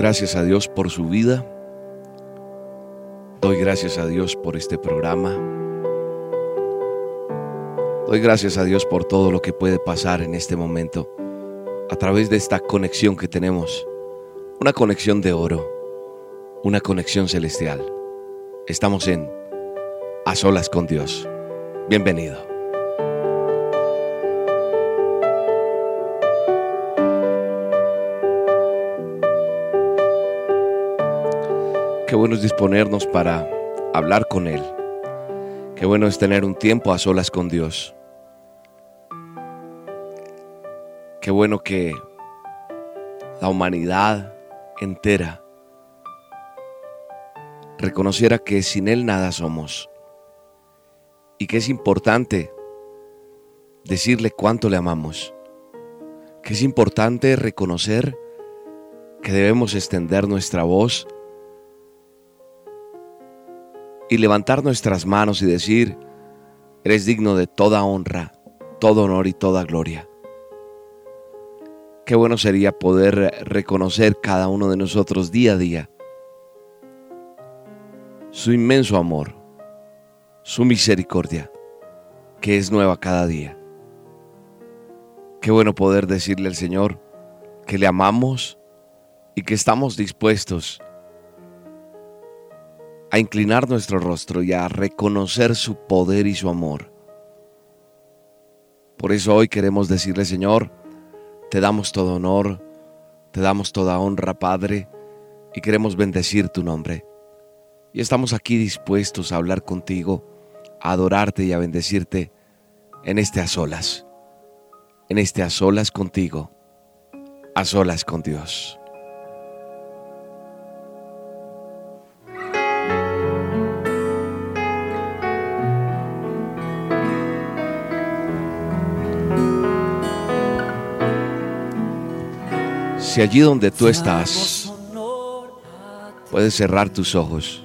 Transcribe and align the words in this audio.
gracias 0.00 0.34
a 0.34 0.42
Dios 0.42 0.66
por 0.66 0.90
su 0.90 1.04
vida. 1.04 1.46
Doy 3.40 3.58
gracias 3.58 3.96
a 3.96 4.06
Dios 4.08 4.34
por 4.34 4.56
este 4.56 4.76
programa. 4.76 5.36
Doy 8.08 8.18
gracias 8.18 8.58
a 8.58 8.64
Dios 8.64 8.84
por 8.86 9.04
todo 9.04 9.30
lo 9.30 9.40
que 9.40 9.52
puede 9.52 9.78
pasar 9.78 10.20
en 10.20 10.34
este 10.34 10.56
momento 10.56 11.14
a 11.90 11.94
través 11.96 12.28
de 12.28 12.38
esta 12.38 12.58
conexión 12.58 13.14
que 13.16 13.28
tenemos. 13.28 13.86
Una 14.60 14.72
conexión 14.72 15.20
de 15.20 15.32
oro, 15.32 15.64
una 16.64 16.80
conexión 16.80 17.28
celestial. 17.28 17.99
Estamos 18.70 19.08
en 19.08 19.28
A 20.24 20.36
Solas 20.36 20.68
con 20.68 20.86
Dios. 20.86 21.28
Bienvenido. 21.88 22.36
Qué 32.06 32.14
bueno 32.14 32.36
es 32.36 32.42
disponernos 32.42 33.06
para 33.08 33.50
hablar 33.92 34.28
con 34.28 34.46
Él. 34.46 34.62
Qué 35.74 35.84
bueno 35.84 36.06
es 36.06 36.16
tener 36.20 36.44
un 36.44 36.54
tiempo 36.54 36.92
a 36.92 36.98
solas 36.98 37.28
con 37.28 37.48
Dios. 37.48 37.96
Qué 41.20 41.32
bueno 41.32 41.58
que 41.58 41.92
la 43.40 43.48
humanidad 43.48 44.32
entera 44.80 45.42
reconociera 47.80 48.38
que 48.38 48.62
sin 48.62 48.88
Él 48.88 49.06
nada 49.06 49.32
somos 49.32 49.88
y 51.38 51.46
que 51.46 51.56
es 51.56 51.68
importante 51.68 52.52
decirle 53.84 54.30
cuánto 54.30 54.68
le 54.68 54.76
amamos, 54.76 55.34
que 56.42 56.52
es 56.52 56.62
importante 56.62 57.34
reconocer 57.36 58.16
que 59.22 59.32
debemos 59.32 59.74
extender 59.74 60.28
nuestra 60.28 60.62
voz 60.62 61.06
y 64.08 64.18
levantar 64.18 64.62
nuestras 64.62 65.06
manos 65.06 65.40
y 65.40 65.46
decir, 65.46 65.96
eres 66.84 67.06
digno 67.06 67.36
de 67.36 67.46
toda 67.46 67.84
honra, 67.84 68.32
todo 68.80 69.04
honor 69.04 69.26
y 69.26 69.32
toda 69.32 69.64
gloria. 69.64 70.06
Qué 72.04 72.16
bueno 72.16 72.36
sería 72.36 72.72
poder 72.72 73.32
reconocer 73.44 74.18
cada 74.20 74.48
uno 74.48 74.68
de 74.68 74.76
nosotros 74.76 75.30
día 75.30 75.52
a 75.52 75.56
día 75.56 75.90
su 78.32 78.52
inmenso 78.52 78.96
amor, 78.96 79.34
su 80.44 80.64
misericordia, 80.64 81.50
que 82.40 82.56
es 82.56 82.70
nueva 82.70 82.98
cada 82.98 83.26
día. 83.26 83.58
Qué 85.40 85.50
bueno 85.50 85.74
poder 85.74 86.06
decirle 86.06 86.48
al 86.48 86.54
Señor 86.54 87.00
que 87.66 87.76
le 87.76 87.88
amamos 87.88 88.56
y 89.34 89.42
que 89.42 89.54
estamos 89.54 89.96
dispuestos 89.96 90.80
a 93.10 93.18
inclinar 93.18 93.68
nuestro 93.68 93.98
rostro 93.98 94.44
y 94.44 94.52
a 94.52 94.68
reconocer 94.68 95.56
su 95.56 95.74
poder 95.74 96.28
y 96.28 96.36
su 96.36 96.48
amor. 96.48 96.92
Por 98.96 99.10
eso 99.10 99.34
hoy 99.34 99.48
queremos 99.48 99.88
decirle, 99.88 100.24
Señor, 100.24 100.70
te 101.50 101.60
damos 101.60 101.90
todo 101.90 102.14
honor, 102.14 102.62
te 103.32 103.40
damos 103.40 103.72
toda 103.72 103.98
honra, 103.98 104.38
Padre, 104.38 104.88
y 105.52 105.60
queremos 105.60 105.96
bendecir 105.96 106.48
tu 106.48 106.62
nombre. 106.62 107.09
Y 107.92 108.00
estamos 108.00 108.32
aquí 108.32 108.56
dispuestos 108.56 109.32
a 109.32 109.36
hablar 109.36 109.64
contigo, 109.64 110.24
a 110.80 110.92
adorarte 110.92 111.44
y 111.44 111.52
a 111.52 111.58
bendecirte 111.58 112.30
en 113.02 113.18
este 113.18 113.40
a 113.40 113.48
solas, 113.48 114.06
en 115.08 115.18
este 115.18 115.42
a 115.42 115.50
solas 115.50 115.90
contigo, 115.90 116.52
a 117.54 117.64
solas 117.64 118.04
con 118.04 118.22
Dios. 118.22 118.76
Si 132.98 133.20
allí 133.20 133.40
donde 133.40 133.72
tú 133.72 133.88
estás 133.88 134.72
puedes 136.30 136.54
cerrar 136.54 136.88
tus 136.90 137.16
ojos 137.16 137.64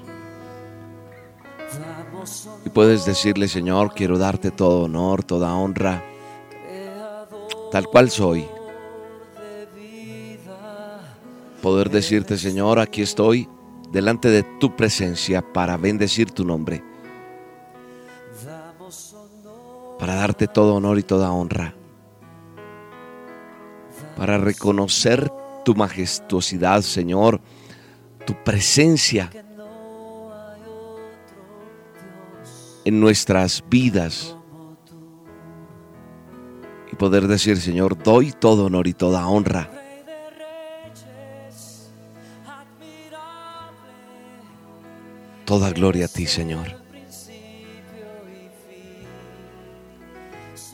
puedes 2.75 3.05
decirle, 3.05 3.47
Señor, 3.47 3.93
quiero 3.95 4.17
darte 4.17 4.51
todo 4.51 4.83
honor, 4.83 5.23
toda 5.23 5.55
honra, 5.55 6.03
tal 7.71 7.87
cual 7.87 8.11
soy. 8.11 8.45
Poder 11.61 11.89
decirte, 11.89 12.37
Señor, 12.37 12.79
aquí 12.79 13.01
estoy 13.01 13.49
delante 13.91 14.27
de 14.27 14.43
tu 14.59 14.75
presencia 14.75 15.41
para 15.41 15.77
bendecir 15.77 16.29
tu 16.29 16.43
nombre, 16.43 16.83
para 19.97 20.15
darte 20.15 20.47
todo 20.47 20.75
honor 20.75 20.99
y 20.99 21.03
toda 21.03 21.31
honra 21.31 21.73
para 24.15 24.37
reconocer 24.37 25.31
tu 25.63 25.75
majestuosidad, 25.75 26.81
Señor, 26.81 27.41
tu 28.25 28.33
presencia 28.43 29.29
en 32.85 32.99
nuestras 32.99 33.63
vidas. 33.69 34.37
Y 36.91 36.95
poder 36.95 37.27
decir, 37.27 37.59
Señor, 37.59 38.01
doy 38.01 38.31
todo 38.31 38.65
honor 38.65 38.87
y 38.87 38.93
toda 38.93 39.27
honra. 39.27 39.69
Toda 45.43 45.71
gloria 45.71 46.05
a 46.05 46.07
ti, 46.07 46.25
Señor. 46.25 46.83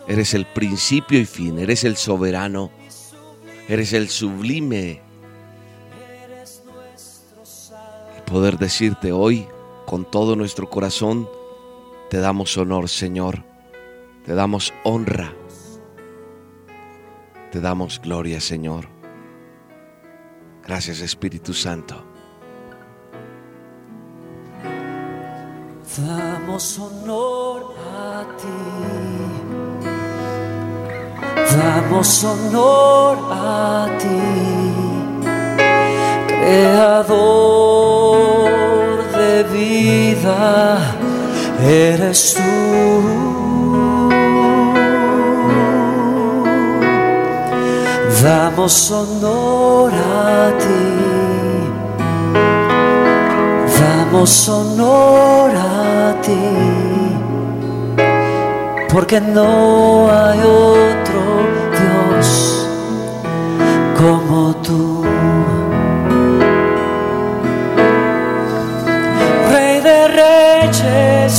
Eres 0.07 0.33
el 0.33 0.45
principio 0.45 1.19
y 1.19 1.25
fin, 1.25 1.57
eres 1.59 1.83
el 1.83 1.95
soberano 1.95 2.71
Eres 3.71 3.93
el 3.93 4.09
sublime. 4.09 5.01
Y 8.17 8.29
poder 8.29 8.57
decirte 8.57 9.13
hoy 9.13 9.47
con 9.85 10.03
todo 10.03 10.35
nuestro 10.35 10.69
corazón, 10.69 11.29
te 12.11 12.19
damos 12.19 12.57
honor, 12.57 12.89
Señor. 12.89 13.45
Te 14.25 14.35
damos 14.35 14.73
honra. 14.83 15.33
Te 17.53 17.61
damos 17.61 18.01
gloria, 18.01 18.41
Señor. 18.41 18.89
Gracias, 20.67 20.99
Espíritu 20.99 21.53
Santo. 21.53 22.03
Damos 26.05 26.79
honor 26.79 27.75
a 27.95 28.25
ti 28.37 28.47
damos 31.57 32.23
honor 32.23 33.17
a 33.29 33.87
ti, 33.99 34.21
creador 36.27 37.19
de 39.11 39.43
vida 39.43 41.00
eres 41.63 42.35
tú. 42.35 42.41
Damos 48.23 48.91
honor 48.91 49.91
a 49.91 50.51
ti, 50.59 50.83
damos 53.79 54.49
honor 54.49 55.51
a 55.55 56.21
ti, 56.21 56.37
porque 58.93 59.19
no 59.19 60.07
hay 60.11 60.39
otro 60.39 61.21
Dios 61.79 62.67
como 63.97 64.55
tú. 64.57 65.03
Rey 69.51 69.81
de 69.81 70.07
reyes, 70.07 71.33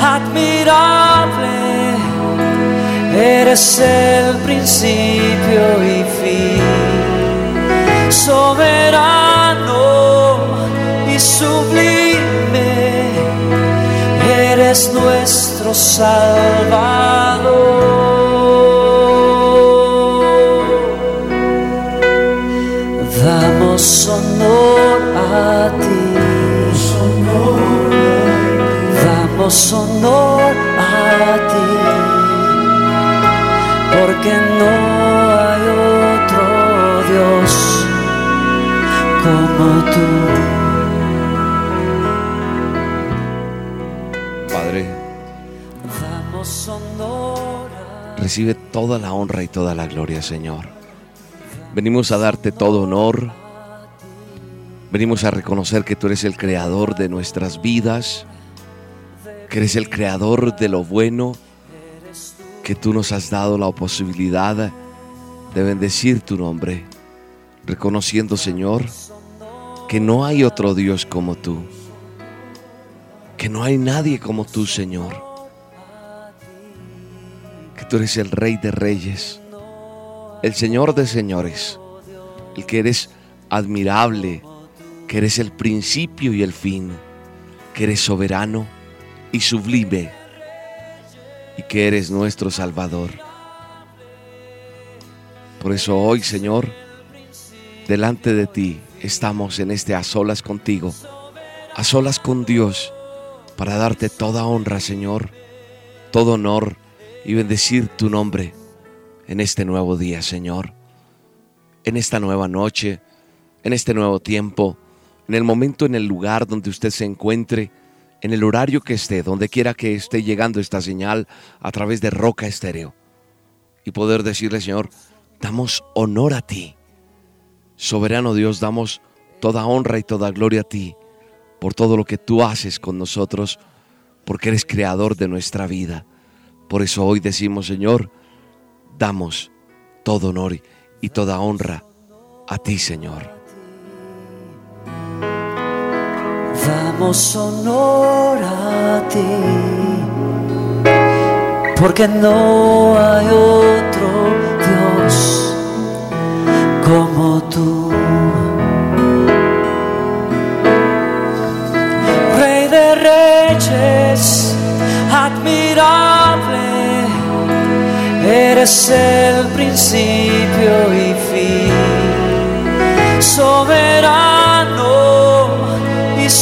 admirable, 0.00 1.96
eres 3.14 3.80
el 3.80 4.36
principio 4.38 5.82
y 5.82 6.04
fin, 6.20 6.62
soberano 8.10 9.78
y 11.14 11.18
sublime, 11.18 13.10
eres 14.52 14.92
nuestro 14.92 15.74
Salvador. 15.74 17.77
Honor 29.48 30.52
a 30.78 31.36
ti. 31.48 31.68
Porque 33.90 34.32
no 34.58 34.70
hay 35.40 35.62
otro 36.18 36.44
Dios 37.08 37.50
como 39.24 39.64
tú. 39.94 40.08
Padre, 44.52 44.82
Damos 46.00 46.68
honor 46.68 47.38
recibe 48.28 48.54
toda 48.54 48.98
la 48.98 49.14
honra 49.14 49.42
y 49.42 49.48
toda 49.48 49.74
la 49.74 49.86
gloria, 49.86 50.20
Señor. 50.20 50.68
Venimos 51.74 52.12
a 52.12 52.18
darte 52.18 52.52
todo 52.52 52.82
honor. 52.82 53.30
Venimos 54.92 55.24
a 55.24 55.30
reconocer 55.30 55.82
que 55.84 55.96
tú 55.96 56.08
eres 56.08 56.24
el 56.24 56.36
creador 56.36 56.94
de 56.96 57.08
nuestras 57.08 57.62
vidas, 57.62 58.26
que 59.48 59.58
eres 59.58 59.76
el 59.76 59.88
creador 59.88 60.56
de 60.56 60.68
lo 60.68 60.84
bueno, 60.84 61.32
que 62.62 62.74
tú 62.74 62.92
nos 62.92 63.12
has 63.12 63.30
dado 63.30 63.56
la 63.58 63.70
posibilidad 63.72 64.72
de 65.54 65.62
bendecir 65.62 66.20
tu 66.20 66.36
nombre, 66.36 66.84
reconociendo, 67.64 68.36
Señor, 68.36 68.84
que 69.88 70.00
no 70.00 70.24
hay 70.24 70.44
otro 70.44 70.74
Dios 70.74 71.06
como 71.06 71.34
tú, 71.34 71.58
que 73.36 73.48
no 73.48 73.62
hay 73.62 73.78
nadie 73.78 74.18
como 74.18 74.44
tú, 74.44 74.66
Señor 74.66 75.28
que 77.78 77.84
tú 77.84 77.96
eres 77.96 78.16
el 78.16 78.32
Rey 78.32 78.56
de 78.56 78.72
Reyes, 78.72 79.40
el 80.42 80.52
Señor 80.54 80.96
de 80.96 81.06
Señores, 81.06 81.78
el 82.56 82.66
que 82.66 82.80
eres 82.80 83.10
admirable, 83.50 84.42
que 85.06 85.18
eres 85.18 85.38
el 85.38 85.52
principio 85.52 86.34
y 86.34 86.42
el 86.42 86.52
fin, 86.52 86.90
que 87.74 87.84
eres 87.84 88.00
soberano 88.00 88.66
y 89.32 89.40
sublime, 89.40 90.10
y 91.56 91.62
que 91.62 91.86
eres 91.88 92.10
nuestro 92.10 92.50
Salvador. 92.50 93.10
Por 95.60 95.72
eso 95.72 95.98
hoy, 95.98 96.22
Señor, 96.22 96.68
delante 97.88 98.32
de 98.32 98.46
ti 98.46 98.80
estamos 99.02 99.58
en 99.58 99.70
este 99.70 99.94
a 99.94 100.02
solas 100.02 100.42
contigo, 100.42 100.94
a 101.74 101.84
solas 101.84 102.18
con 102.18 102.44
Dios, 102.44 102.92
para 103.56 103.76
darte 103.76 104.08
toda 104.08 104.44
honra, 104.46 104.78
Señor, 104.78 105.30
todo 106.12 106.34
honor 106.34 106.76
y 107.24 107.34
bendecir 107.34 107.88
tu 107.88 108.08
nombre 108.08 108.54
en 109.26 109.40
este 109.40 109.64
nuevo 109.64 109.96
día, 109.96 110.22
Señor, 110.22 110.72
en 111.84 111.96
esta 111.96 112.20
nueva 112.20 112.48
noche, 112.48 113.00
en 113.62 113.72
este 113.72 113.94
nuevo 113.94 114.20
tiempo, 114.20 114.78
en 115.28 115.34
el 115.34 115.44
momento, 115.44 115.86
en 115.86 115.94
el 115.94 116.06
lugar 116.06 116.46
donde 116.46 116.70
usted 116.70 116.90
se 116.90 117.04
encuentre, 117.04 117.70
en 118.22 118.32
el 118.32 118.44
horario 118.44 118.80
que 118.80 118.94
esté, 118.94 119.22
donde 119.22 119.48
quiera 119.48 119.74
que 119.74 119.94
esté 119.94 120.22
llegando 120.22 120.60
esta 120.60 120.80
señal 120.80 121.28
a 121.60 121.70
través 121.70 122.00
de 122.00 122.10
Roca 122.10 122.46
Estéreo. 122.46 122.94
Y 123.84 123.92
poder 123.92 124.22
decirle, 124.22 124.60
Señor, 124.60 124.90
damos 125.40 125.84
honor 125.94 126.34
a 126.34 126.42
ti. 126.42 126.74
Soberano 127.76 128.34
Dios, 128.34 128.60
damos 128.60 129.00
toda 129.40 129.66
honra 129.66 129.98
y 129.98 130.02
toda 130.02 130.30
gloria 130.30 130.62
a 130.62 130.64
ti 130.64 130.96
por 131.58 131.74
todo 131.74 131.96
lo 131.96 132.04
que 132.04 132.18
tú 132.18 132.42
haces 132.42 132.78
con 132.78 132.98
nosotros, 132.98 133.58
porque 134.24 134.48
eres 134.48 134.64
creador 134.64 135.16
de 135.16 135.28
nuestra 135.28 135.66
vida. 135.66 136.06
Por 136.68 136.82
eso 136.82 137.04
hoy 137.04 137.20
decimos, 137.20 137.66
Señor, 137.66 138.10
damos 138.98 139.50
todo 140.04 140.28
honor 140.28 140.60
y 141.00 141.08
toda 141.08 141.40
honra 141.40 141.84
a 142.46 142.58
ti, 142.58 142.78
Señor. 142.78 143.37
Honor 147.00 148.38
a 148.42 149.08
ti, 149.08 149.36
porque 151.80 152.08
no 152.08 152.98
hay 152.98 153.26
otro 153.26 154.08
Dios 154.66 155.54
como 156.84 157.40
tú. 157.44 157.92
Rey 162.36 162.66
de 162.66 162.94
reyes, 162.96 164.56
admirable, 165.12 166.58
eres 168.26 168.90
el 168.90 169.46
principio 169.54 170.92
y 170.92 171.14
fin, 171.30 171.72
soberano 173.20 174.37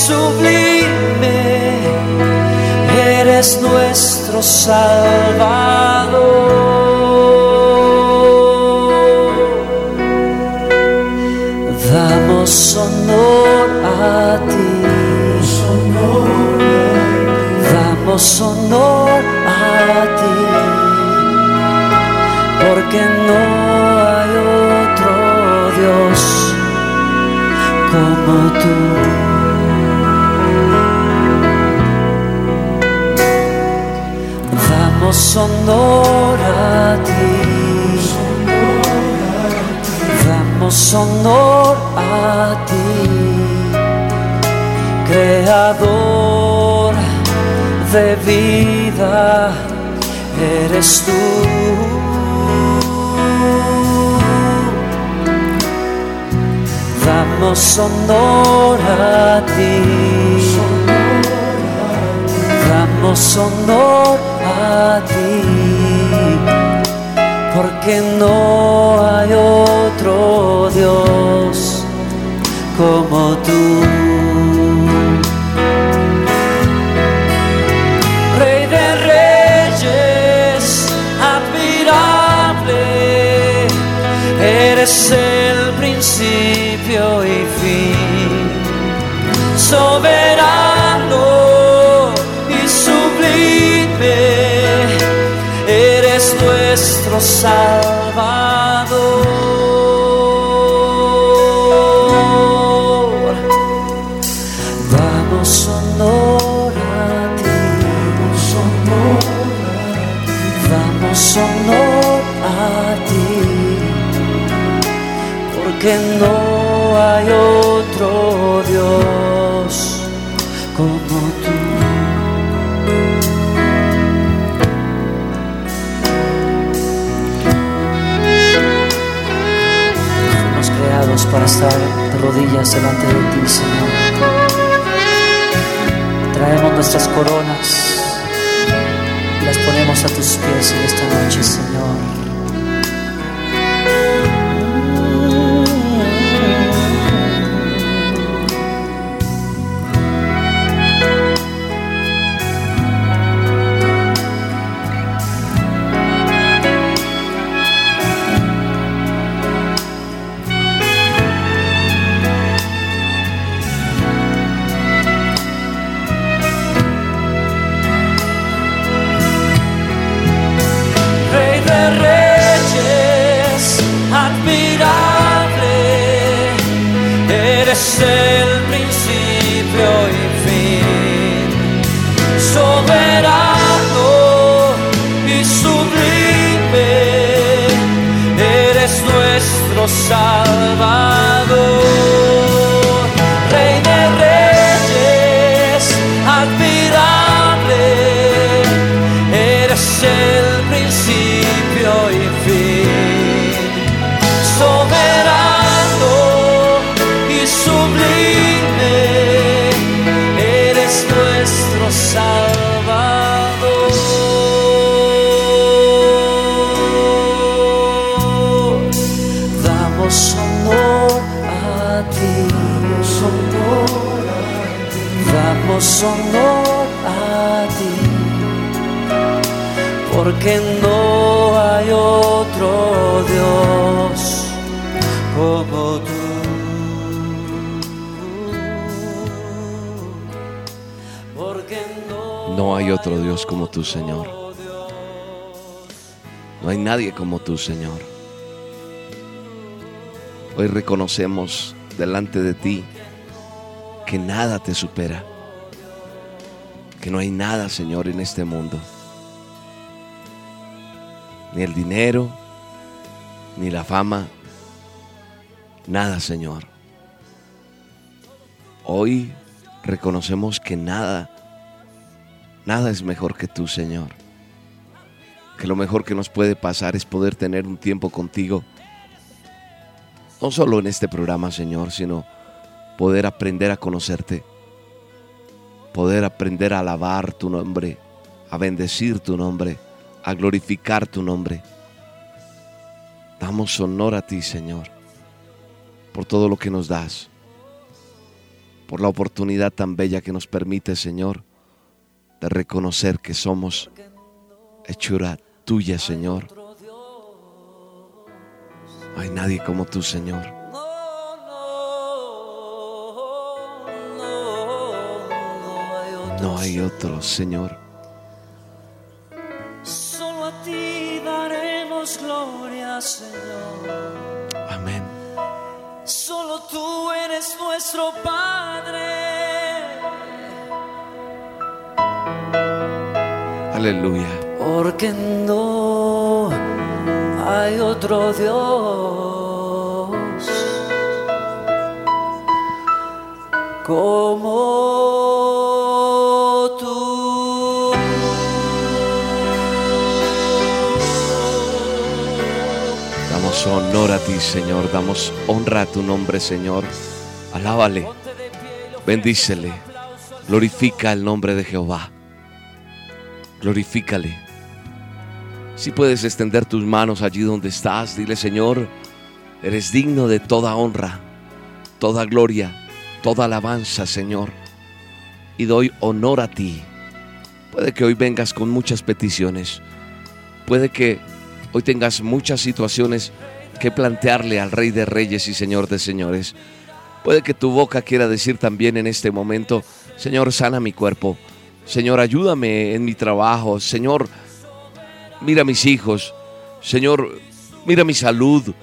sublime, 0.06 1.38
eres 3.18 3.60
nuestro 3.60 4.42
Salvador. 4.42 6.26
Damos 11.90 12.76
honor 12.76 13.68
a 13.84 14.38
ti. 14.50 14.66
Damos 17.72 18.40
honor 18.40 19.22
a 19.46 20.04
ti. 20.18 20.36
Porque 22.60 23.00
no 23.26 23.38
hay 24.06 24.30
otro 24.86 25.12
Dios 25.78 26.20
como 27.90 28.34
tú. 28.60 29.15
Damos 35.06 35.36
honor 35.36 36.36
a 36.40 36.98
ti. 37.04 37.36
Damos 40.26 40.94
honor 40.94 41.76
a 41.96 42.56
ti, 42.66 43.70
creador 45.08 46.94
de 47.92 48.16
vida, 48.26 49.52
eres 50.64 51.04
tú. 51.06 51.22
Damos 57.06 57.78
honor 57.78 58.78
a 58.80 59.40
ti. 59.54 59.76
Damos 62.68 63.36
honor 63.36 64.35
a 64.46 65.02
ti, 65.06 65.42
porque 67.54 68.00
no 68.18 69.04
hay 69.04 69.32
otro 69.32 70.70
Dios 70.74 71.84
como 72.76 73.36
tú. 73.38 73.95
Para 131.24 131.46
estar 131.46 131.72
de 131.72 132.18
rodillas 132.18 132.72
delante 132.72 133.06
de 133.06 133.12
ti, 133.12 133.48
Señor. 133.48 133.88
Traemos 136.34 136.72
nuestras 136.74 137.08
coronas 137.08 138.02
y 139.40 139.44
las 139.46 139.56
ponemos 139.58 140.04
a 140.04 140.08
tus 140.08 140.36
pies 140.36 140.72
en 140.72 140.84
esta 140.84 141.02
noche, 141.22 141.42
Señor. 141.42 142.05
Salvador. 189.88 191.85
Porque 230.46 230.60
no 230.80 231.60
hay 231.60 231.90
otro 231.90 233.24
Dios 233.24 234.44
como 235.34 235.98
tú. 235.98 236.12
Porque 241.36 241.78
no, 242.08 242.56
No 242.56 242.76
hay 242.76 242.92
otro 242.92 243.18
Dios 243.18 243.44
como 243.44 243.66
tú, 243.66 243.82
Señor. 243.82 244.28
No 246.62 246.68
hay 246.68 246.78
nadie 246.78 247.12
como 247.12 247.40
tú, 247.40 247.58
Señor. 247.58 248.00
Hoy 250.56 250.68
reconocemos 250.68 251.74
delante 251.98 252.40
de 252.40 252.54
ti 252.54 252.84
que 254.06 254.18
nada 254.18 254.60
te 254.60 254.74
supera. 254.74 255.24
Que 257.00 257.10
no 257.10 257.18
hay 257.18 257.30
nada, 257.30 257.68
Señor, 257.68 258.06
en 258.06 258.20
este 258.20 258.44
mundo. 258.44 258.78
Ni 261.56 261.62
el 261.62 261.72
dinero, 261.72 262.28
ni 263.56 263.70
la 263.70 263.82
fama. 263.82 264.26
Nada, 265.86 266.20
Señor. 266.20 266.64
Hoy 268.84 269.32
reconocemos 269.82 270.60
que 270.60 270.76
nada, 270.76 271.30
nada 272.66 272.90
es 272.90 273.02
mejor 273.02 273.38
que 273.38 273.48
tú, 273.48 273.66
Señor. 273.66 274.08
Que 275.58 275.66
lo 275.66 275.76
mejor 275.76 276.04
que 276.04 276.14
nos 276.14 276.28
puede 276.28 276.56
pasar 276.56 276.94
es 276.94 277.06
poder 277.06 277.34
tener 277.34 277.66
un 277.66 277.78
tiempo 277.78 278.10
contigo. 278.10 278.62
No 280.42 280.50
solo 280.50 280.78
en 280.78 280.88
este 280.88 281.08
programa, 281.08 281.50
Señor, 281.50 281.90
sino 281.90 282.26
poder 282.98 283.24
aprender 283.24 283.70
a 283.70 283.78
conocerte. 283.78 284.44
Poder 285.94 286.22
aprender 286.22 286.74
a 286.74 286.80
alabar 286.80 287.32
tu 287.32 287.48
nombre, 287.48 287.96
a 288.50 288.58
bendecir 288.58 289.20
tu 289.20 289.38
nombre, 289.38 289.78
a 290.26 290.34
glorificar 290.34 291.06
tu 291.06 291.22
nombre. 291.22 291.62
Damos 293.40 293.80
honor 293.80 294.14
a 294.14 294.20
ti, 294.20 294.42
Señor, 294.42 294.88
por 296.12 296.26
todo 296.26 296.50
lo 296.50 296.58
que 296.58 296.68
nos 296.68 296.88
das 296.88 297.30
por 298.86 299.00
la 299.00 299.08
oportunidad 299.08 299.72
tan 299.72 299.96
bella 299.96 300.20
que 300.20 300.32
nos 300.32 300.46
permite, 300.46 300.96
Señor, 300.96 301.42
de 302.40 302.48
reconocer 302.48 303.18
que 303.18 303.34
somos 303.34 303.90
hechura 304.84 305.38
tuya, 305.64 305.98
Señor. 305.98 306.46
No 309.14 309.20
hay 309.20 309.30
nadie 309.30 309.62
como 309.64 309.84
tú, 309.84 310.02
Señor. 310.02 310.54
no, 316.40 316.58
hay 316.58 316.78
otro, 316.80 317.22
Señor. 317.22 317.85
Señor. 323.00 324.48
Amén. 324.70 325.02
Solo 326.04 326.60
tú 326.70 327.10
eres 327.12 327.56
nuestro 327.60 328.12
Padre. 328.22 329.06
Aleluya. 333.74 334.28
Porque 334.58 335.12
no 335.12 336.50
hay 337.46 337.78
otro 337.78 338.32
Dios 338.32 338.56
como 343.86 345.15
Damos 353.66 353.82
honor 353.82 354.12
a 354.12 354.18
ti, 354.20 354.38
Señor. 354.38 354.92
Damos 354.92 355.32
honra 355.48 355.82
a 355.82 355.86
tu 355.86 356.00
nombre, 356.00 356.38
Señor. 356.38 356.84
Alábale. 357.52 358.06
Bendícele. 359.04 359.72
Glorifica 360.46 361.12
el 361.12 361.24
nombre 361.24 361.56
de 361.56 361.64
Jehová. 361.64 362.08
Glorifícale. 363.60 364.38
Si 365.74 365.90
puedes 365.90 366.22
extender 366.22 366.64
tus 366.64 366.84
manos 366.84 367.22
allí 367.22 367.40
donde 367.40 367.70
estás, 367.70 368.16
dile, 368.16 368.36
Señor, 368.36 368.86
eres 369.64 369.90
digno 369.90 370.28
de 370.28 370.38
toda 370.38 370.76
honra, 370.76 371.18
toda 371.98 372.24
gloria, 372.24 372.88
toda 373.20 373.46
alabanza, 373.46 374.06
Señor. 374.06 374.50
Y 375.58 375.64
doy 375.64 375.90
honor 375.98 376.40
a 376.40 376.48
ti. 376.48 376.82
Puede 377.72 377.92
que 377.92 378.04
hoy 378.04 378.14
vengas 378.14 378.54
con 378.54 378.70
muchas 378.70 379.02
peticiones. 379.02 379.82
Puede 380.66 380.88
que 380.90 381.18
hoy 381.72 381.82
tengas 381.82 382.20
muchas 382.20 382.60
situaciones 382.60 383.32
que 383.78 383.90
plantearle 383.90 384.60
al 384.60 384.70
Rey 384.70 384.90
de 384.90 385.04
Reyes 385.04 385.48
y 385.48 385.54
Señor 385.54 385.88
de 385.88 385.98
Señores. 385.98 386.54
Puede 387.24 387.42
que 387.42 387.54
tu 387.54 387.70
boca 387.70 388.02
quiera 388.02 388.28
decir 388.28 388.58
también 388.58 388.96
en 388.96 389.06
este 389.06 389.30
momento, 389.30 389.82
Señor, 390.16 390.52
sana 390.52 390.80
mi 390.80 390.92
cuerpo. 390.92 391.36
Señor, 391.84 392.20
ayúdame 392.20 392.94
en 392.94 393.04
mi 393.04 393.14
trabajo. 393.14 393.80
Señor, 393.80 394.28
mira 395.40 395.64
mis 395.64 395.86
hijos. 395.86 396.34
Señor, 396.80 397.40
mira 397.84 398.04
mi 398.04 398.14
salud. 398.14 398.74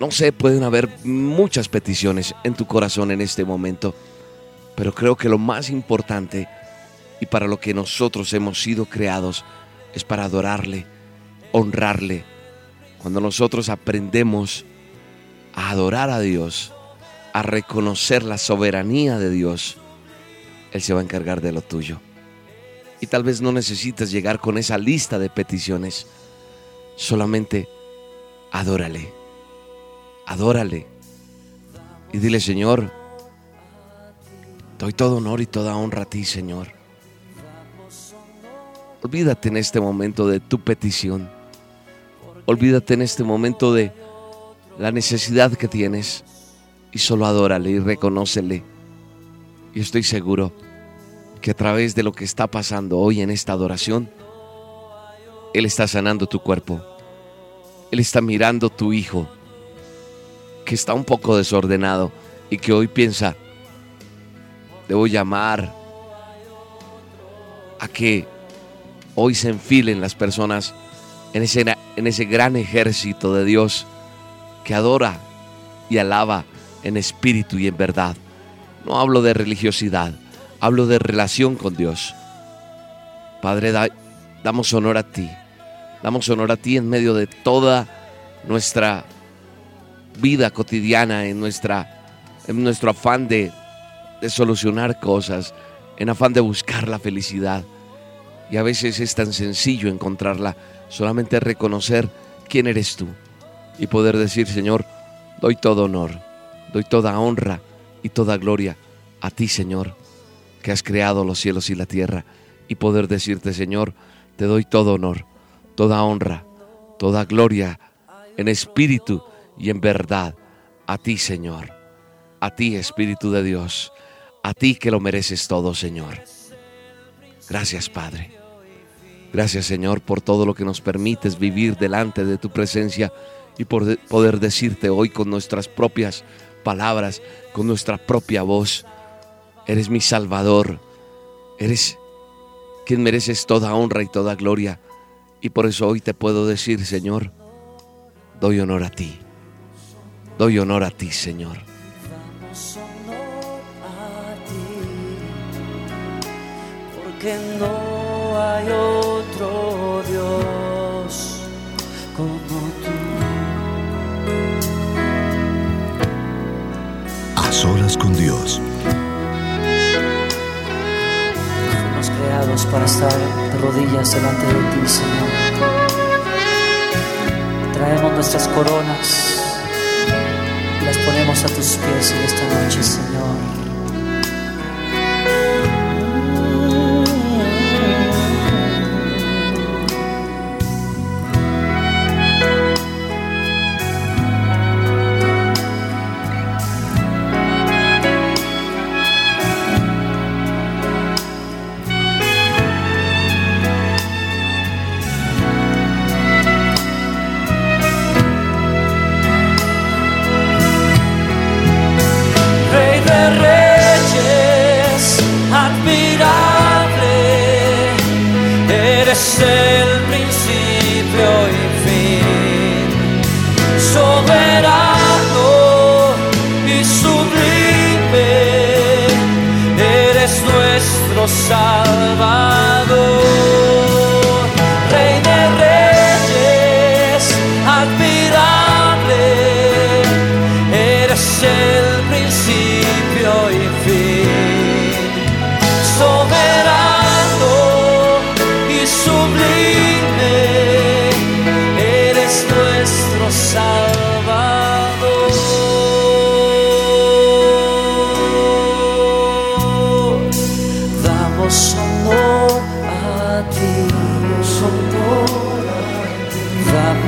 No 0.00 0.10
sé, 0.10 0.32
pueden 0.32 0.62
haber 0.62 0.88
muchas 1.04 1.68
peticiones 1.68 2.34
en 2.44 2.54
tu 2.54 2.66
corazón 2.66 3.10
en 3.10 3.20
este 3.20 3.44
momento, 3.44 3.94
pero 4.76 4.94
creo 4.94 5.16
que 5.16 5.28
lo 5.28 5.38
más 5.38 5.70
importante 5.70 6.48
y 7.20 7.26
para 7.26 7.48
lo 7.48 7.58
que 7.58 7.74
nosotros 7.74 8.32
hemos 8.32 8.62
sido 8.62 8.84
creados 8.84 9.44
es 9.94 10.04
para 10.04 10.24
adorarle, 10.24 10.86
honrarle. 11.52 12.24
Cuando 13.00 13.20
nosotros 13.20 13.68
aprendemos 13.68 14.64
a 15.54 15.70
adorar 15.70 16.10
a 16.10 16.20
Dios, 16.20 16.72
a 17.32 17.42
reconocer 17.42 18.22
la 18.22 18.38
soberanía 18.38 19.18
de 19.18 19.30
Dios, 19.30 19.76
Él 20.72 20.82
se 20.82 20.92
va 20.94 21.00
a 21.00 21.04
encargar 21.04 21.40
de 21.40 21.52
lo 21.52 21.62
tuyo. 21.62 22.00
Y 23.00 23.06
tal 23.06 23.22
vez 23.22 23.40
no 23.40 23.52
necesitas 23.52 24.10
llegar 24.10 24.40
con 24.40 24.58
esa 24.58 24.76
lista 24.76 25.18
de 25.18 25.30
peticiones, 25.30 26.06
solamente 26.96 27.68
adórale, 28.50 29.12
adórale. 30.26 30.86
Y 32.12 32.18
dile, 32.18 32.40
Señor, 32.40 32.90
doy 34.78 34.92
todo 34.92 35.18
honor 35.18 35.40
y 35.40 35.46
toda 35.46 35.76
honra 35.76 36.02
a 36.02 36.06
ti, 36.06 36.24
Señor. 36.24 36.68
Olvídate 39.02 39.48
en 39.48 39.58
este 39.58 39.80
momento 39.80 40.26
de 40.26 40.40
tu 40.40 40.58
petición. 40.60 41.37
Olvídate 42.50 42.94
en 42.94 43.02
este 43.02 43.24
momento 43.24 43.74
de 43.74 43.92
la 44.78 44.90
necesidad 44.90 45.52
que 45.52 45.68
tienes 45.68 46.24
y 46.92 46.98
solo 46.98 47.26
adórale 47.26 47.68
y 47.68 47.78
reconócele. 47.78 48.64
Y 49.74 49.80
estoy 49.80 50.02
seguro 50.02 50.54
que 51.42 51.50
a 51.50 51.54
través 51.54 51.94
de 51.94 52.02
lo 52.02 52.12
que 52.12 52.24
está 52.24 52.46
pasando 52.46 52.96
hoy 52.96 53.20
en 53.20 53.28
esta 53.28 53.52
adoración, 53.52 54.08
Él 55.52 55.66
está 55.66 55.86
sanando 55.86 56.26
tu 56.26 56.40
cuerpo. 56.40 56.80
Él 57.90 58.00
está 58.00 58.22
mirando 58.22 58.70
tu 58.70 58.94
hijo, 58.94 59.28
que 60.64 60.74
está 60.74 60.94
un 60.94 61.04
poco 61.04 61.36
desordenado 61.36 62.10
y 62.48 62.56
que 62.56 62.72
hoy 62.72 62.88
piensa, 62.88 63.36
debo 64.88 65.06
llamar 65.06 65.70
a 67.78 67.88
que 67.88 68.26
hoy 69.16 69.34
se 69.34 69.50
enfilen 69.50 70.00
las 70.00 70.14
personas 70.14 70.72
en 71.32 71.42
ese, 71.42 71.64
en 71.96 72.06
ese 72.06 72.24
gran 72.24 72.56
ejército 72.56 73.34
de 73.34 73.44
Dios 73.44 73.86
que 74.64 74.74
adora 74.74 75.18
y 75.90 75.98
alaba 75.98 76.44
en 76.82 76.96
espíritu 76.96 77.58
y 77.58 77.66
en 77.66 77.76
verdad. 77.76 78.16
No 78.84 79.00
hablo 79.00 79.22
de 79.22 79.34
religiosidad, 79.34 80.12
hablo 80.60 80.86
de 80.86 80.98
relación 80.98 81.56
con 81.56 81.76
Dios. 81.76 82.14
Padre, 83.42 83.72
damos 84.42 84.72
honor 84.72 84.98
a 84.98 85.02
ti. 85.02 85.28
Damos 86.02 86.28
honor 86.28 86.52
a 86.52 86.56
ti 86.56 86.76
en 86.76 86.88
medio 86.88 87.14
de 87.14 87.26
toda 87.26 87.86
nuestra 88.46 89.04
vida 90.20 90.50
cotidiana, 90.50 91.26
en, 91.26 91.40
nuestra, 91.40 92.04
en 92.46 92.62
nuestro 92.62 92.90
afán 92.90 93.28
de, 93.28 93.52
de 94.20 94.30
solucionar 94.30 95.00
cosas, 95.00 95.54
en 95.96 96.08
afán 96.08 96.32
de 96.32 96.40
buscar 96.40 96.88
la 96.88 96.98
felicidad. 96.98 97.64
Y 98.50 98.56
a 98.56 98.62
veces 98.62 99.00
es 99.00 99.14
tan 99.14 99.32
sencillo 99.32 99.88
encontrarla, 99.88 100.56
solamente 100.88 101.40
reconocer 101.40 102.08
quién 102.48 102.66
eres 102.66 102.96
tú 102.96 103.06
y 103.78 103.86
poder 103.86 104.16
decir, 104.16 104.46
Señor, 104.46 104.84
doy 105.40 105.56
todo 105.56 105.84
honor, 105.84 106.20
doy 106.72 106.84
toda 106.84 107.18
honra 107.18 107.60
y 108.02 108.08
toda 108.08 108.36
gloria 108.36 108.76
a 109.20 109.30
ti, 109.30 109.48
Señor, 109.48 109.94
que 110.62 110.72
has 110.72 110.82
creado 110.82 111.24
los 111.24 111.38
cielos 111.38 111.70
y 111.70 111.74
la 111.74 111.86
tierra, 111.86 112.24
y 112.68 112.74
poder 112.74 113.08
decirte, 113.08 113.52
Señor, 113.52 113.94
te 114.36 114.44
doy 114.44 114.64
todo 114.64 114.94
honor, 114.94 115.24
toda 115.74 116.02
honra, 116.02 116.44
toda 116.98 117.24
gloria 117.24 117.78
en 118.36 118.48
espíritu 118.48 119.22
y 119.58 119.70
en 119.70 119.80
verdad 119.80 120.34
a 120.86 120.98
ti, 120.98 121.18
Señor, 121.18 121.72
a 122.40 122.54
ti, 122.54 122.76
Espíritu 122.76 123.30
de 123.30 123.42
Dios, 123.42 123.92
a 124.42 124.54
ti 124.54 124.76
que 124.76 124.90
lo 124.90 125.00
mereces 125.00 125.48
todo, 125.48 125.74
Señor. 125.74 126.22
Gracias, 127.48 127.88
Padre. 127.88 128.37
Gracias 129.32 129.66
Señor 129.66 130.00
por 130.00 130.20
todo 130.20 130.46
lo 130.46 130.54
que 130.54 130.64
nos 130.64 130.80
permites 130.80 131.38
vivir 131.38 131.76
delante 131.76 132.24
de 132.24 132.38
tu 132.38 132.50
presencia 132.50 133.12
y 133.58 133.64
por 133.64 133.98
poder 133.98 134.40
decirte 134.40 134.88
hoy 134.88 135.10
con 135.10 135.28
nuestras 135.28 135.68
propias 135.68 136.24
palabras, 136.64 137.20
con 137.52 137.66
nuestra 137.66 137.98
propia 137.98 138.42
voz, 138.42 138.86
eres 139.66 139.90
mi 139.90 140.00
Salvador, 140.00 140.80
eres 141.58 141.98
quien 142.86 143.02
mereces 143.02 143.46
toda 143.46 143.74
honra 143.74 144.02
y 144.02 144.08
toda 144.08 144.34
gloria. 144.34 144.80
Y 145.40 145.50
por 145.50 145.66
eso 145.66 145.86
hoy 145.86 146.00
te 146.00 146.14
puedo 146.14 146.46
decir, 146.46 146.84
Señor, 146.84 147.32
doy 148.40 148.60
honor 148.60 148.84
a 148.84 148.90
ti, 148.90 149.18
doy 150.38 150.58
honor 150.58 150.84
a 150.84 150.90
ti, 150.90 151.10
Señor. 151.10 151.58
porque 157.18 157.36
no 157.58 158.40
hay 158.40 158.66
para 172.70 172.84
estar 172.84 173.12
de 173.12 173.58
rodillas 173.58 174.12
delante 174.12 174.46
de 174.46 174.52
ti, 174.52 174.88
Señor. 174.88 175.28
Traemos 177.72 178.12
nuestras 178.12 178.48
coronas 178.48 179.42
y 180.80 180.84
las 180.84 180.98
ponemos 180.98 181.44
a 181.44 181.48
tus 181.48 181.76
pies 181.76 182.10
en 182.12 182.18
esta 182.22 182.62
noche, 182.62 182.82
Señor. 182.82 183.47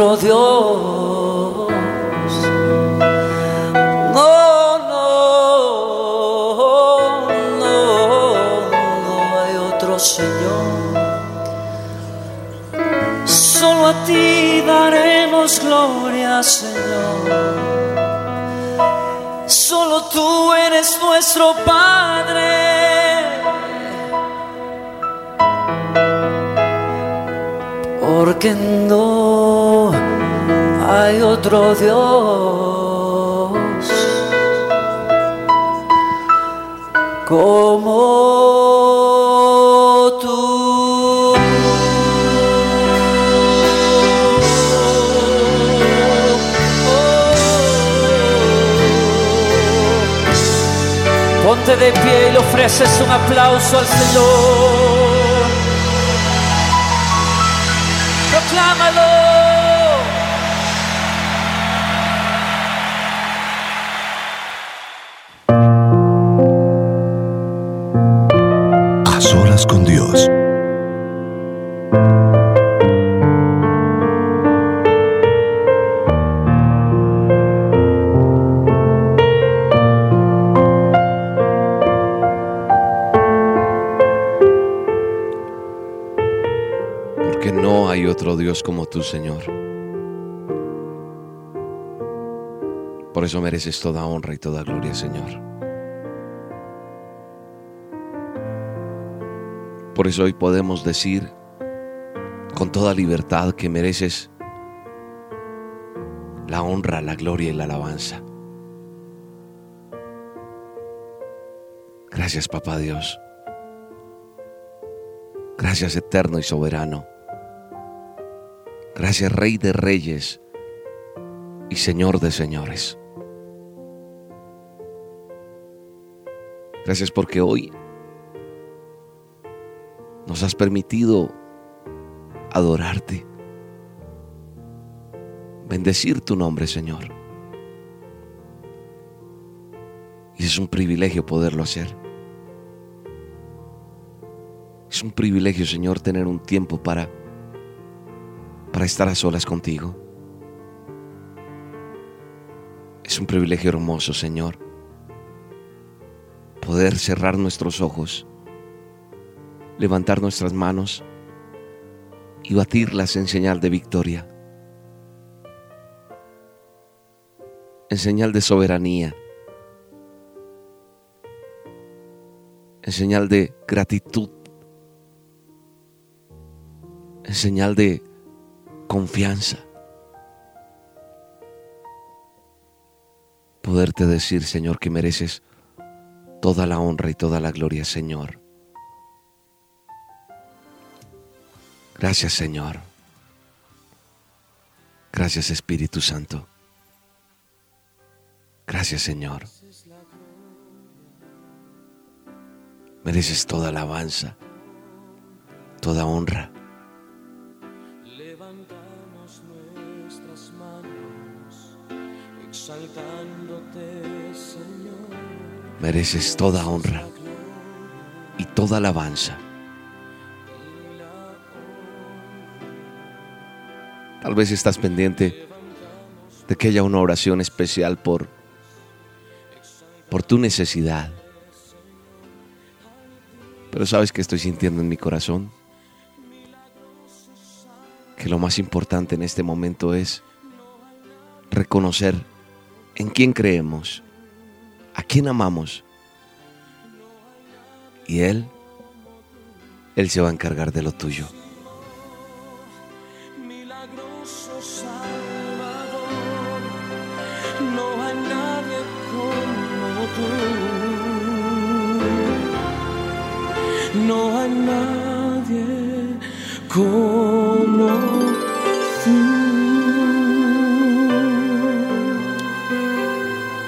Dios. 0.00 1.68
No, 4.14 4.78
no, 4.88 5.78
no, 7.60 7.74
no 9.04 9.14
hay 9.40 9.54
otro 9.56 9.98
Señor. 9.98 10.64
Solo 13.26 13.88
a 13.88 13.94
ti 14.06 14.62
daremos 14.66 15.60
gloria, 15.60 16.42
Señor. 16.42 17.50
Solo 19.46 20.04
tú 20.04 20.54
eres 20.54 20.98
nuestro 21.02 21.54
Padre. 21.66 22.70
porque 28.30 28.54
no 28.54 29.49
hay 30.90 31.22
otro 31.22 31.74
Dios 31.76 33.50
como 37.28 38.00
tú. 40.20 41.34
Ponte 51.44 51.76
de 51.76 51.92
pie 51.92 52.32
y 52.32 52.36
ofreces 52.36 53.00
un 53.00 53.10
aplauso 53.10 53.78
al 53.78 53.86
Señor. 53.86 54.59
Con 69.70 69.84
Dios. 69.84 70.28
Porque 87.16 87.52
no 87.52 87.88
hay 87.88 88.06
otro 88.06 88.36
Dios 88.36 88.64
como 88.64 88.86
tú, 88.86 89.02
Señor. 89.04 89.42
Por 93.14 93.24
eso 93.24 93.40
mereces 93.40 93.80
toda 93.80 94.04
honra 94.04 94.34
y 94.34 94.38
toda 94.38 94.64
gloria, 94.64 94.94
Señor. 94.94 95.49
Por 100.00 100.08
eso 100.08 100.24
hoy 100.24 100.32
podemos 100.32 100.82
decir 100.82 101.30
con 102.56 102.72
toda 102.72 102.94
libertad 102.94 103.52
que 103.52 103.68
mereces 103.68 104.30
la 106.48 106.62
honra, 106.62 107.02
la 107.02 107.16
gloria 107.16 107.50
y 107.50 107.52
la 107.52 107.64
alabanza. 107.64 108.22
Gracias, 112.10 112.48
Papá 112.48 112.78
Dios. 112.78 113.20
Gracias, 115.58 115.94
eterno 115.96 116.38
y 116.38 116.44
soberano. 116.44 117.04
Gracias, 118.94 119.30
Rey 119.30 119.58
de 119.58 119.74
Reyes 119.74 120.40
y 121.68 121.76
Señor 121.76 122.20
de 122.20 122.30
Señores. 122.30 122.98
Gracias 126.86 127.10
porque 127.10 127.42
hoy 127.42 127.70
nos 130.30 130.44
has 130.44 130.54
permitido 130.54 131.34
adorarte, 132.52 133.26
bendecir 135.68 136.20
tu 136.20 136.36
nombre, 136.36 136.68
Señor. 136.68 137.08
Y 140.38 140.44
es 140.44 140.56
un 140.56 140.68
privilegio 140.68 141.26
poderlo 141.26 141.64
hacer. 141.64 141.96
Es 144.88 145.02
un 145.02 145.10
privilegio, 145.10 145.66
Señor, 145.66 145.98
tener 145.98 146.28
un 146.28 146.38
tiempo 146.38 146.80
para 146.80 147.10
para 148.72 148.84
estar 148.84 149.08
a 149.08 149.16
solas 149.16 149.44
contigo. 149.44 149.96
Es 153.02 153.18
un 153.18 153.26
privilegio 153.26 153.70
hermoso, 153.70 154.14
Señor, 154.14 154.60
poder 156.64 156.96
cerrar 156.96 157.36
nuestros 157.36 157.80
ojos, 157.80 158.28
levantar 159.80 160.20
nuestras 160.20 160.52
manos 160.52 161.02
y 162.42 162.52
batirlas 162.54 163.16
en 163.16 163.26
señal 163.26 163.60
de 163.60 163.70
victoria, 163.70 164.28
en 167.88 167.96
señal 167.96 168.34
de 168.34 168.42
soberanía, 168.42 169.16
en 172.82 172.92
señal 172.92 173.28
de 173.30 173.54
gratitud, 173.66 174.28
en 177.24 177.34
señal 177.34 177.74
de 177.74 178.02
confianza. 178.86 179.60
Poderte 183.62 184.04
decir, 184.04 184.42
Señor, 184.42 184.78
que 184.78 184.90
mereces 184.90 185.42
toda 186.42 186.66
la 186.66 186.78
honra 186.80 187.08
y 187.08 187.14
toda 187.14 187.40
la 187.40 187.50
gloria, 187.50 187.86
Señor. 187.86 188.39
Gracias, 192.00 192.32
Señor. 192.32 192.80
Gracias, 195.12 195.50
Espíritu 195.50 196.00
Santo. 196.00 196.46
Gracias, 198.66 199.02
Señor. 199.02 199.44
Mereces 203.04 203.44
toda 203.44 203.68
alabanza, 203.68 204.34
toda 205.82 206.06
honra. 206.06 206.50
Levantamos 208.16 209.42
nuestras 209.44 210.52
manos, 210.54 211.76
exaltándote, 212.48 214.34
Señor. 214.34 215.10
Mereces 215.82 216.34
toda 216.34 216.66
honra 216.66 217.06
y 218.38 218.46
toda 218.46 218.78
alabanza. 218.78 219.36
Tal 224.22 224.34
vez 224.34 224.50
estás 224.50 224.76
pendiente 224.76 225.48
de 226.46 226.56
que 226.56 226.68
haya 226.68 226.82
una 226.82 226.98
oración 226.98 227.40
especial 227.40 227.96
por, 227.96 228.28
por 230.10 230.22
tu 230.22 230.36
necesidad. 230.36 231.10
Pero 233.70 233.86
sabes 233.86 234.12
que 234.12 234.20
estoy 234.20 234.38
sintiendo 234.38 234.82
en 234.82 234.88
mi 234.88 234.96
corazón 234.96 235.50
que 238.16 238.28
lo 238.28 238.38
más 238.38 238.58
importante 238.58 239.14
en 239.14 239.22
este 239.22 239.42
momento 239.42 239.94
es 239.94 240.22
reconocer 241.50 242.14
en 242.96 243.08
quién 243.08 243.32
creemos, 243.32 244.02
a 244.94 245.02
quién 245.02 245.28
amamos. 245.28 245.82
Y 248.06 248.20
Él, 248.20 248.46
Él 249.96 250.10
se 250.10 250.20
va 250.20 250.28
a 250.28 250.32
encargar 250.32 250.72
de 250.72 250.82
lo 250.82 250.92
tuyo. 250.92 251.26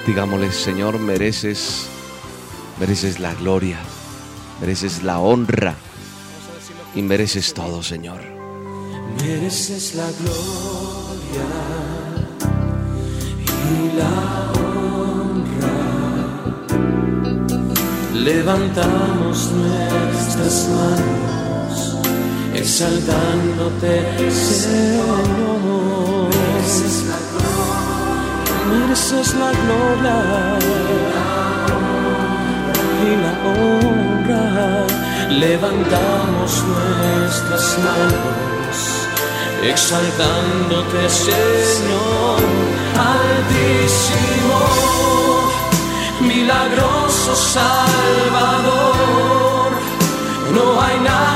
Digámosle, 0.05 0.51
Señor, 0.51 0.99
mereces, 0.99 1.87
mereces 2.79 3.19
la 3.19 3.33
gloria, 3.33 3.79
mereces 4.59 5.01
la 5.01 5.19
honra 5.19 5.75
y 6.93 7.01
mereces 7.01 7.53
todo, 7.53 7.81
Señor. 7.81 8.21
Mereces 9.21 9.95
la 9.95 10.05
gloria 10.19 11.47
y 13.71 13.97
la 13.97 14.51
honra. 14.59 15.73
Levantamos 18.13 19.51
nuestras 19.51 20.69
manos, 20.69 21.42
exaltándote, 22.53 24.31
Señor. 24.31 25.43
Mereces 28.69 29.33
la 29.35 29.51
gloria 29.51 30.17
y 33.05 33.09
la 33.23 33.33
honra. 33.49 34.87
Levantamos 35.29 36.51
nuestras 36.63 37.65
manos, 37.79 38.75
exaltándote, 39.63 40.99
Señor, 41.09 42.41
altísimo, 43.13 44.59
milagroso 46.21 47.31
Salvador. 47.35 48.93
No 50.53 50.65
hay 50.81 50.97
como 50.99 51.32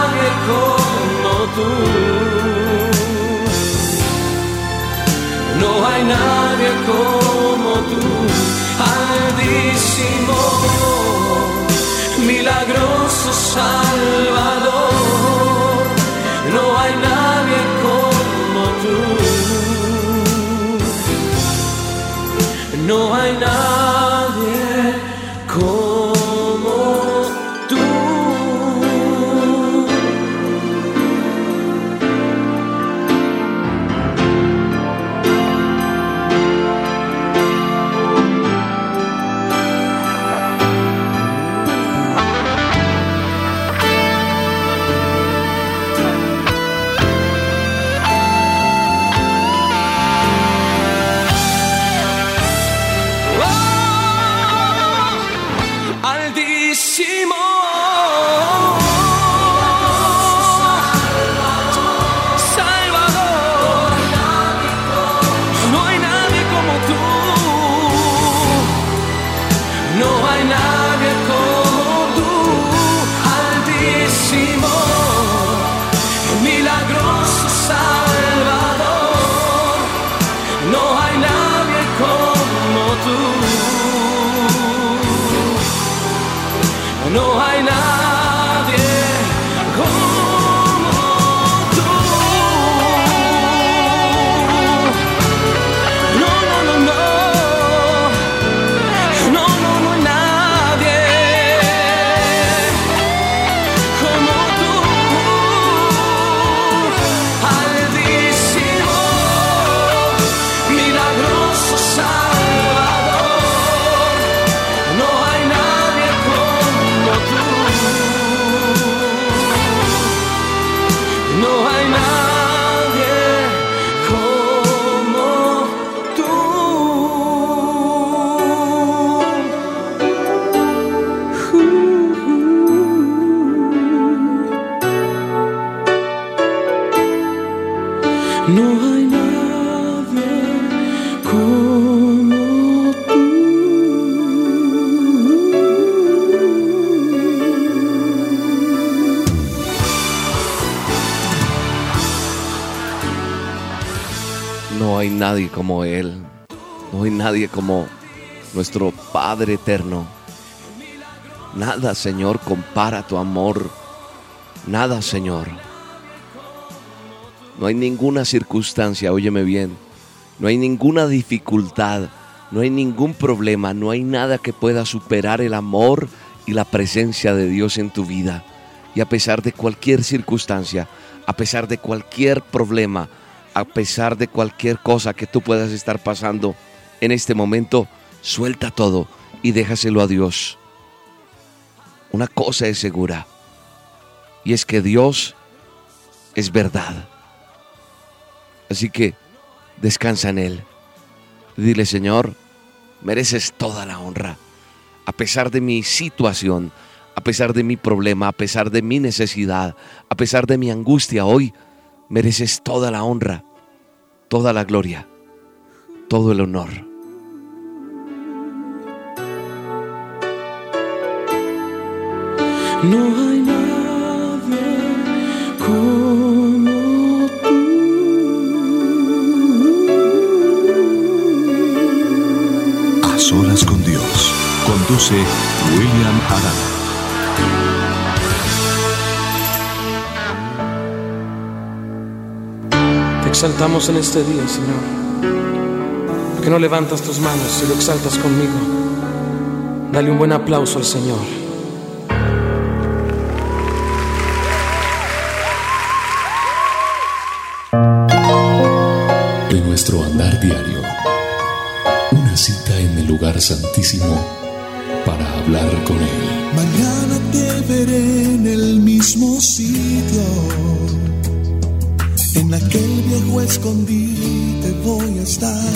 No 5.60 5.72
hay 5.88 6.02
nadie 6.04 6.70
como 6.86 7.72
tú, 7.91 8.04
altísimo, 8.93 10.38
milagroso 12.28 13.30
Salvador. 13.56 14.93
No 16.54 16.63
hay 16.80 16.93
nadie 17.10 17.60
como 17.86 18.62
tú. 18.84 18.98
No 22.86 23.00
hay 23.15 23.32
nadie 23.34 23.57
como 157.45 157.88
nuestro 158.56 158.91
Padre 159.13 159.54
eterno. 159.54 160.08
Nada, 161.56 161.93
Señor, 161.93 162.39
compara 162.39 163.06
tu 163.06 163.17
amor. 163.17 163.69
Nada, 164.65 165.04
Señor. 165.04 165.47
No 167.60 167.67
hay 167.67 167.76
ninguna 167.76 168.26
circunstancia, 168.26 169.13
óyeme 169.13 169.43
bien. 169.43 169.78
No 170.39 170.47
hay 170.47 170.58
ninguna 170.58 171.08
dificultad. 171.08 172.10
No 172.52 172.62
hay 172.62 172.69
ningún 172.69 173.13
problema. 173.13 173.73
No 173.73 173.91
hay 173.91 174.04
nada 174.04 174.38
que 174.38 174.54
pueda 174.54 174.86
superar 174.86 175.41
el 175.41 175.54
amor 175.54 176.08
y 176.45 176.54
la 176.54 176.65
presencia 176.65 177.34
de 177.34 177.47
Dios 177.47 177.78
en 177.78 177.89
tu 177.89 178.06
vida. 178.06 178.43
Y 178.95 179.02
a 179.02 179.10
pesar 179.10 179.41
de 179.41 179.52
cualquier 179.52 180.04
circunstancia, 180.04 180.88
a 181.26 181.34
pesar 181.34 181.67
de 181.67 181.78
cualquier 181.78 182.41
problema, 182.41 183.10
a 183.54 183.63
pesar 183.65 184.17
de 184.17 184.28
cualquier 184.28 184.80
cosa 184.80 185.13
que 185.13 185.28
tú 185.28 185.41
puedas 185.41 185.71
estar 185.71 186.02
pasando 186.02 186.56
en 187.02 187.12
este 187.12 187.34
momento, 187.34 187.88
suelta 188.22 188.72
todo 188.72 189.08
y 189.42 189.52
déjaselo 189.52 190.02
a 190.02 190.08
Dios. 190.08 190.58
Una 192.12 192.28
cosa 192.28 192.68
es 192.68 192.80
segura, 192.80 193.28
y 194.44 194.54
es 194.54 194.66
que 194.66 194.82
Dios 194.82 195.36
es 196.36 196.52
verdad. 196.52 197.08
Así 198.70 198.90
que 198.90 199.14
descansa 199.82 200.30
en 200.30 200.40
Él. 200.40 200.64
Dile, 201.58 201.86
Señor, 201.86 202.34
mereces 203.02 203.54
toda 203.54 203.86
la 203.86 204.00
honra, 204.00 204.38
a 205.06 205.12
pesar 205.12 205.52
de 205.52 205.62
mi 205.62 205.84
situación, 205.84 206.72
a 207.16 207.22
pesar 207.22 207.54
de 207.54 207.64
mi 207.64 207.78
problema, 207.78 208.28
a 208.28 208.32
pesar 208.32 208.70
de 208.72 208.82
mi 208.82 209.00
necesidad, 209.00 209.76
a 210.10 210.16
pesar 210.16 210.46
de 210.48 210.58
mi 210.58 210.70
angustia 210.70 211.26
hoy, 211.26 211.54
mereces 212.10 212.62
toda 212.64 212.92
la 212.92 213.04
honra, 213.04 213.44
toda 214.28 214.54
la 214.54 214.64
gloria, 214.64 215.08
todo 216.10 216.32
el 216.32 216.42
honor. 216.42 216.87
No 222.84 223.06
hay 223.30 223.40
nadie 223.42 224.68
como 225.66 227.28
tú. 227.42 227.56
A 233.04 233.20
solas 233.20 233.66
con 233.66 233.84
Dios. 233.84 234.34
Conduce 234.66 235.16
William. 235.76 236.22
Te 243.24 243.30
exaltamos 243.30 243.90
en 243.90 243.98
este 243.98 244.24
día, 244.24 244.48
Señor. 244.48 244.84
¿Por 246.36 246.44
qué 246.44 246.50
no 246.52 246.60
levantas 246.60 247.02
tus 247.02 247.20
manos 247.20 247.63
y 247.63 247.68
lo 247.68 247.74
exaltas 247.74 248.20
conmigo? 248.20 248.54
Dale 249.92 250.12
un 250.12 250.18
buen 250.20 250.32
aplauso 250.32 250.78
al 250.78 250.86
Señor. 250.86 251.37
Diario. 260.41 260.82
Una 262.12 262.38
cita 262.38 262.80
en 262.80 262.97
el 263.00 263.08
lugar 263.08 263.39
santísimo 263.41 264.15
para 265.06 265.26
hablar 265.39 265.84
con 265.84 265.97
Él. 265.97 266.54
Mañana 266.56 267.19
te 267.32 267.62
veré 267.73 268.36
en 268.36 268.47
el 268.47 268.80
mismo 268.80 269.39
sitio 269.41 270.67
en 272.38 272.54
aquel 272.54 273.04
viejo 273.08 273.41
escondite 273.41 274.71
voy 274.86 275.19
a 275.19 275.23
estar 275.23 275.73